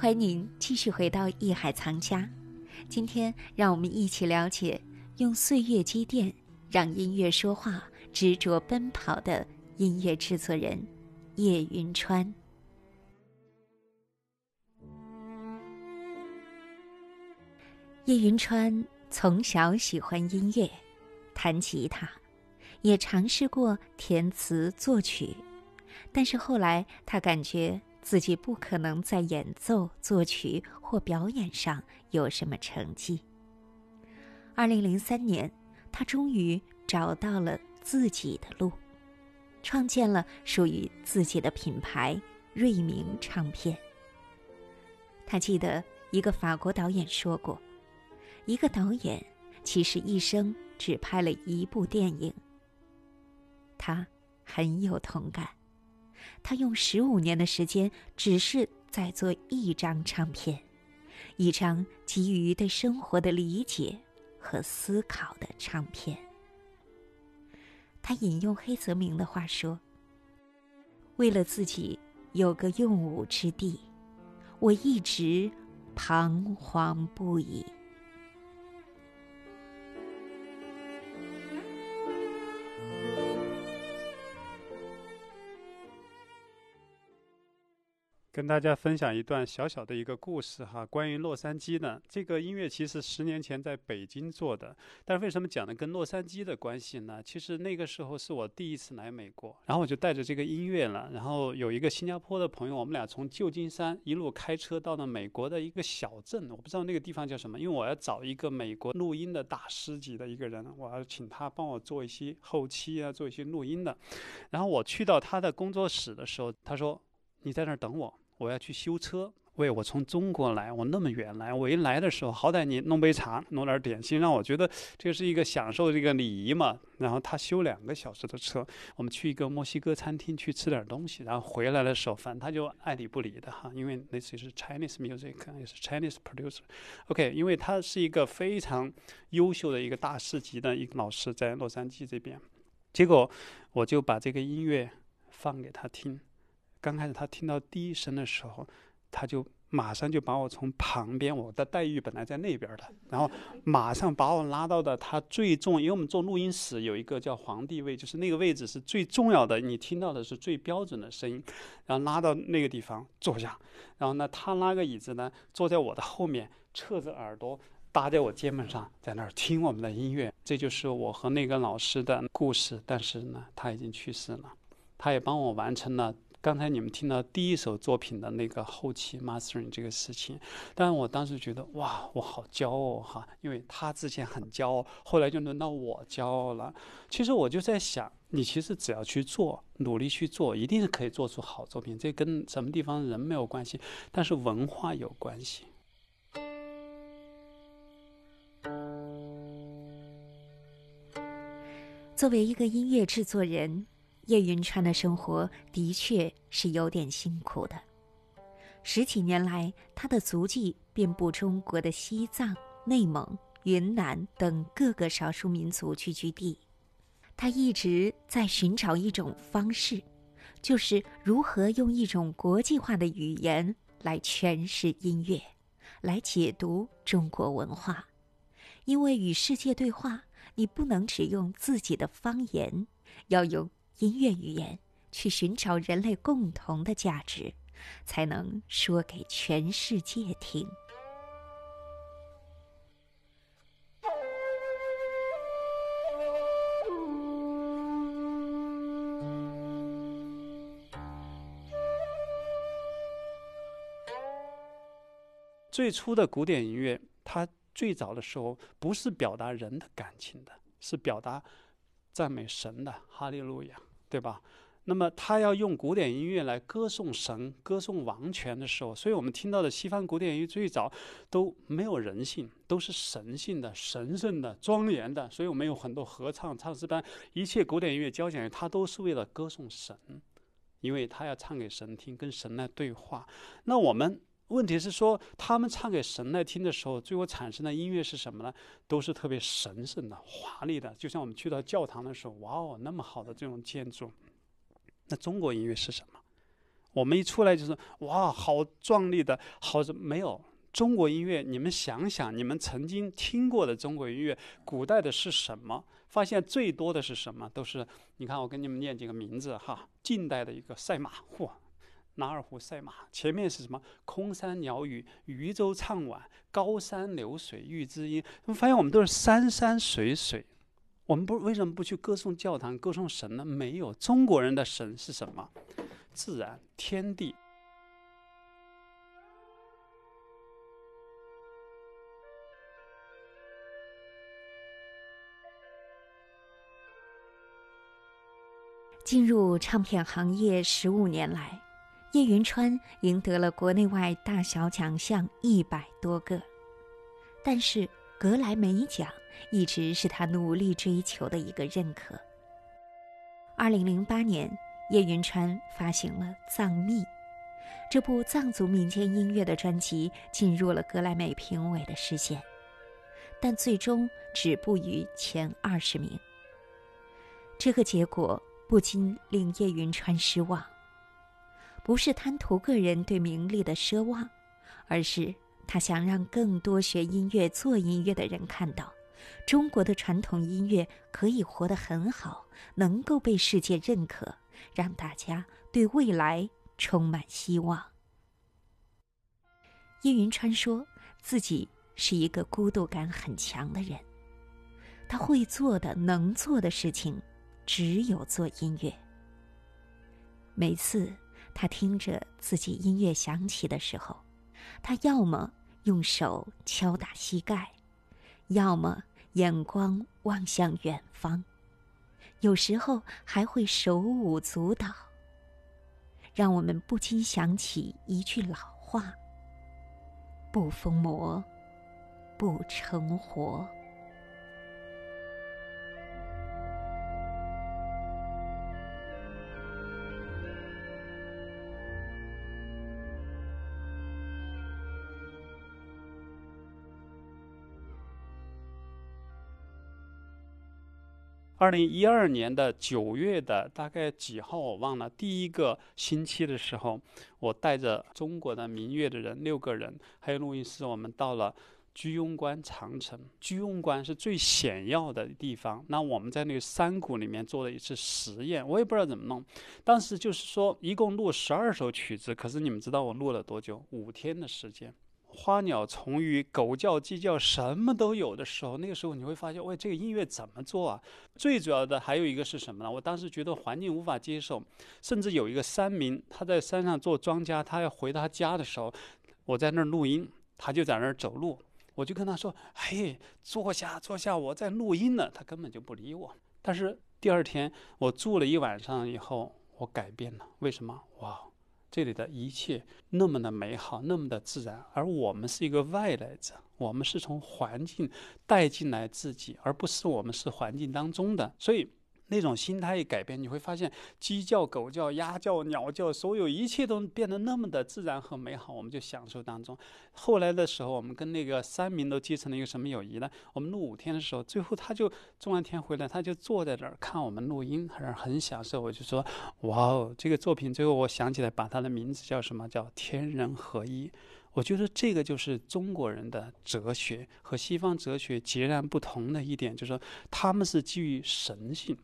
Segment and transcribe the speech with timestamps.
[0.00, 2.26] 欢迎您继续回到艺海藏家。
[2.88, 4.80] 今天，让我们一起了解
[5.18, 6.32] 用岁月积淀，
[6.70, 10.82] 让音乐说话，执着奔跑的音乐制作人
[11.34, 12.32] 叶云川。
[18.06, 20.66] 叶云川从小喜欢音乐，
[21.34, 22.10] 弹吉他，
[22.80, 25.36] 也尝试过填词作曲，
[26.10, 27.78] 但是后来他感觉。
[28.02, 33.20] 自己不可能在演奏、作曲或表演上有什么成绩。
[34.54, 35.50] 二零零三年，
[35.92, 38.72] 他终于找到了自己的路，
[39.62, 42.20] 创建了属于自己的品牌——
[42.52, 43.78] 瑞明唱片。
[45.26, 47.60] 他记得一个法国导演说过
[48.44, 49.24] ：“一个导演
[49.62, 52.34] 其实一生只拍了一部电影。”
[53.78, 54.06] 他
[54.44, 55.48] 很有同感。
[56.42, 60.58] 他用十五年的时间，只是在做一张唱片，
[61.36, 63.98] 一张基于对生活的理解
[64.38, 66.16] 和思考的唱片。
[68.02, 69.78] 他引用黑泽明的话说
[71.16, 71.98] ：“为了自己
[72.32, 73.78] 有个用武之地，
[74.58, 75.50] 我一直
[75.94, 77.64] 彷徨不已。”
[88.32, 97.20] 跟大家分享一段小小的一个故事哈，关于洛杉矶的这个音乐，其实十年前在北京做的，但是为什么讲的跟洛杉矶的关系呢？
[97.20, 113.98] 其实那个时候是我第一次来美国，然后我就带着这个音乐了，然后有一个新加坡的朋友，我们俩从旧金山一路开车到了美国的一个小镇，我不知道那个地方叫什么，因为我要找一个美国录音的大师级的一个人，我要请他帮我做一些后期啊，做一些录音的，
[114.50, 117.02] 然后我去到他的工作室的时候，他说。
[117.42, 119.32] 你在那儿等我，我要去修车。
[119.56, 126.78] 喂，我从中国来，我那么远来，我一来的时候，好歹你弄杯茶，弄点点心，让我觉得这是一个享受这个礼仪嘛。
[126.96, 136.60] 然后他修两个小时的车，我们去一个墨西哥餐厅去吃点东西，然后回来的时候，反正他就爱理不理的哈，因为那次是 Chinese music，也是 Chinese producer。
[137.08, 138.90] OK，因为他是一个非常
[139.30, 142.40] 优秀的一个大师级的一个老师，在洛杉矶这边。
[142.94, 143.30] 结果
[143.72, 144.90] 我就把这个音乐
[145.28, 146.18] 放给他听。
[146.80, 148.66] 刚开始他听到第一声的时候，
[149.10, 153.30] 他就马上就把我从旁边，我的待遇本来在那边的，然后
[153.62, 161.42] 马上把我拉到的他最重，因为我们做录音室有一个叫皇帝位，就是那个位置是最重要的，你听到的是最标准的声音，
[161.86, 163.56] 然后拉到那个地方坐下，
[163.98, 167.58] 然后呢，他拉个椅子呢，坐在我的后面，侧着耳朵
[167.92, 172.82] 搭在我肩膀上，在那儿听我们的音乐，这就是我和那个老师的故事。
[172.84, 174.52] 但是呢，他已经去世了，
[174.98, 176.12] 他也帮我完成了。
[176.42, 180.40] 刚才你们听到第一首作品的那个后期 mastering 这个事情，
[180.74, 186.72] 但是我当时觉得哇，我好骄傲哈，因为他之前很骄傲，后来就轮到我骄傲了。
[187.10, 191.98] 其实我就在想，你其实只要去做，努力去做，一定是可以做出好作品。
[191.98, 193.78] 这跟什么地方人没有关系，
[194.10, 195.66] 但是文化有关系。
[202.16, 203.86] 作为一个音乐制作人。
[204.30, 207.76] 叶云川的生活的确是有点辛苦的。
[208.84, 213.26] 十几年来，他的足迹遍布中国的西藏、内蒙、
[213.64, 216.56] 云南等各个少数民族聚居地。
[217.36, 220.00] 他一直在寻找一种方式，
[220.62, 225.42] 就是如何用一种国际化的语言来诠释音乐，
[226.02, 228.06] 来解读中国文化。
[228.84, 230.22] 因为与世界对话，
[230.54, 232.86] 你不能只用自己的方言，
[233.26, 233.68] 要用。
[234.00, 234.78] 音乐语言
[235.12, 237.52] 去寻找人类共同的价值，
[238.06, 240.66] 才能说给全世界听。
[255.70, 261.42] 最初的古典音乐，它最早的时候不是表达人的感情的，是表达
[262.14, 263.78] 赞美神的，哈利路亚。
[264.10, 264.42] 对吧？
[264.84, 270.90] 那么他要用古典音乐来歌颂神、歌颂王权的时候，所以我们听到的西方古典音乐最早
[271.28, 275.30] 都没有人性，都是神性的、神圣的、庄严的。
[275.30, 277.04] 所以我们有很多合唱、唱诗班，
[277.34, 279.96] 一切古典音乐交响乐，它都是为了歌颂神，
[280.80, 283.28] 因为他要唱给神听，跟神来对话。
[283.64, 284.18] 那我们
[284.50, 288.52] 问题是说，他们唱给神来听的时候，最后产生的音乐是什么呢？
[288.86, 294.12] 都是特别神圣的、华丽的，就像我们去到教堂的时候，哇哦，那么好的这种建筑。
[295.06, 296.20] 那中国音乐是什么？
[296.92, 300.40] 我们一出来就是哇，好壮丽的，好没有
[300.72, 301.42] 中国音乐？
[301.42, 305.84] 你们想想，你们曾经听过的中国音乐，古代的是什么？
[306.08, 307.48] 发现最多的是什么？
[307.50, 307.86] 都是
[308.16, 309.88] 你看，我给你们念几个名字哈。
[310.02, 311.48] 近代的一个赛马，嚯，
[312.20, 313.80] 纳尔湖赛马，前面是什么？
[314.04, 316.22] 空山鸟语，渔舟唱晚，
[316.52, 318.22] 高山流水遇知音。
[318.44, 320.44] 我们发现我们都是山山水水。
[321.06, 323.44] 我们不为什么不去歌颂教堂、歌颂神呢？
[323.44, 325.50] 没有，中国人的神是什么？
[326.12, 327.34] 自然，天地。
[339.02, 341.60] 进入唱片行业十五年来，
[342.12, 346.40] 叶云川赢得了国内外大小奖项一百多个，
[347.44, 349.08] 但是格莱美奖
[349.52, 352.18] 一直是他努力追求的一个认可。
[353.56, 354.50] 二零零八年，
[354.90, 357.00] 叶云川发行了《藏秘》，
[357.90, 362.42] 这部藏族民间音乐的专辑进入了格莱美评委的视线，
[363.40, 366.18] 但最终止步于前二十名。
[367.58, 368.40] 这个结果。
[368.70, 370.64] 不禁令叶云川失望。
[371.82, 374.28] 不是贪图个人对名利的奢望，
[374.86, 375.34] 而是
[375.66, 378.92] 他想让更多学音乐、做音乐的人看到，
[379.46, 384.34] 中国的传统音乐可以活得很好，能够被世界认可，
[384.74, 386.48] 让大家对未来
[386.78, 387.82] 充满希望。
[390.02, 390.86] 叶云川说
[391.20, 393.98] 自己是一个孤独感很强的人，
[395.08, 397.20] 他会做的、能做的事情。
[397.66, 398.92] 只有做音乐。
[400.56, 401.08] 每次
[401.54, 404.16] 他听着自己音乐响起的时候，
[404.82, 405.50] 他要么
[405.84, 407.72] 用手敲打膝盖，
[408.48, 409.02] 要么
[409.34, 411.42] 眼光望向远方，
[412.40, 414.86] 有时候还会手舞足蹈，
[416.34, 419.12] 让我们不禁想起一句老话
[420.52, 421.42] ：“不疯魔，
[422.38, 423.68] 不成活。”
[441.60, 446.98] 二零一二年的九月的大概几号我忘了，第一个星期的时候，
[447.38, 451.54] 我带着中国的民乐的人六个人，还有录音师，我们到了
[451.94, 453.20] 居庸关长城。
[453.38, 459.44] 居庸关是最险要的地方，那我们在那个山谷里面做了一次实验，我也不知道怎么弄。
[459.84, 463.84] 当时就是说，一共录十二首曲子，可是你们知道我录了多久？
[463.90, 464.94] 五天的时间。
[465.32, 471.00] 花鸟虫鱼、狗叫鸡叫，什么都有的时候，那个时候你会发现，喂，这个音乐怎么做啊？
[471.36, 472.90] 最主要的还有一个是什么呢？
[472.90, 474.62] 我当时觉得环境无法接受，
[475.02, 478.92] 甚至有一个山民，他在山上做庄稼，他要回他家的时候，
[479.46, 480.28] 我在那儿录音，
[480.58, 481.58] 他就在那儿走路，
[481.94, 486.34] 我就跟他说：“嘿，坐下，坐下，我在录音呢。”他根本就不理我。
[486.60, 490.46] 但是第二天我住了一晚上以后，我改变了。
[490.58, 491.02] 为什么？
[491.20, 491.40] 哇！
[491.90, 498.10] 这里的一切那么的美好，那么的自然，而我们是一个外来者，我们是从环境
[498.46, 501.90] 带进来自己，而不是我们是环境当中的，所以。
[502.30, 509.76] 那种心态一改变，你会发现鸡叫、狗叫、鸭叫、鸟叫，所有一切都变得那么的自然和美好，我们就享受当中。
[510.12, 513.28] 后来的时候，我们跟那个山民都结成了一个什么友谊呢？
[513.52, 518.80] 我们录五天的时候，最后他就种完田回来，他就坐在那儿看我们录音，还是很享受。
[518.80, 519.24] 我就说，
[519.62, 522.68] 哇哦，这个作品最后我想起来，把它的名字叫什么？
[522.68, 524.10] 叫天人合一。
[524.52, 531.96] 我觉得这个就是中国人的哲学和西方哲学截然不同的一点，就是说他们是基于神性。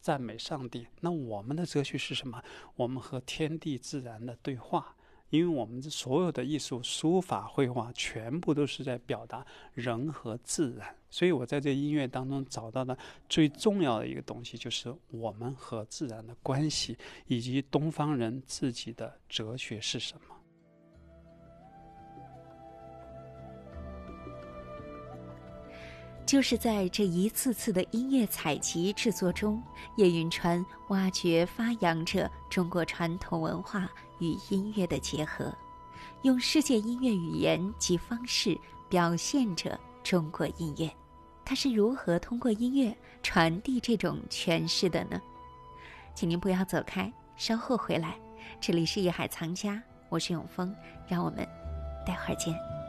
[0.00, 0.86] 赞美上帝。
[1.00, 2.42] 那我们的哲学是什么？
[2.76, 4.94] 我们和天地自然的对话，
[5.28, 10.94] 因为我们这所有的艺术、书法、绘画，全部都是在表达人和自然。
[11.10, 12.96] 所以我在这音乐当中找到的
[13.28, 20.36] 最重要的一个东西，就是我们和自然的关系，以及东方人自己的哲学是什么。
[26.30, 29.60] 就是在这一次次的音乐采集制作中，
[29.96, 35.52] 叶云川挖掘发扬着中国传统文化与音乐的结合，
[36.22, 38.56] 用世界音乐语言及方式
[38.88, 40.88] 表现着中国音乐。
[41.44, 45.20] 他是如何通过音乐传递这种诠释的呢？
[46.14, 48.16] 请您不要走开，稍后回来。
[48.60, 50.72] 这里是夜海藏家，我是永峰，
[51.08, 51.38] 让我们
[52.06, 52.79] 待会儿见。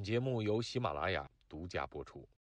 [0.00, 2.26] 本节目由喜马拉雅独家播出。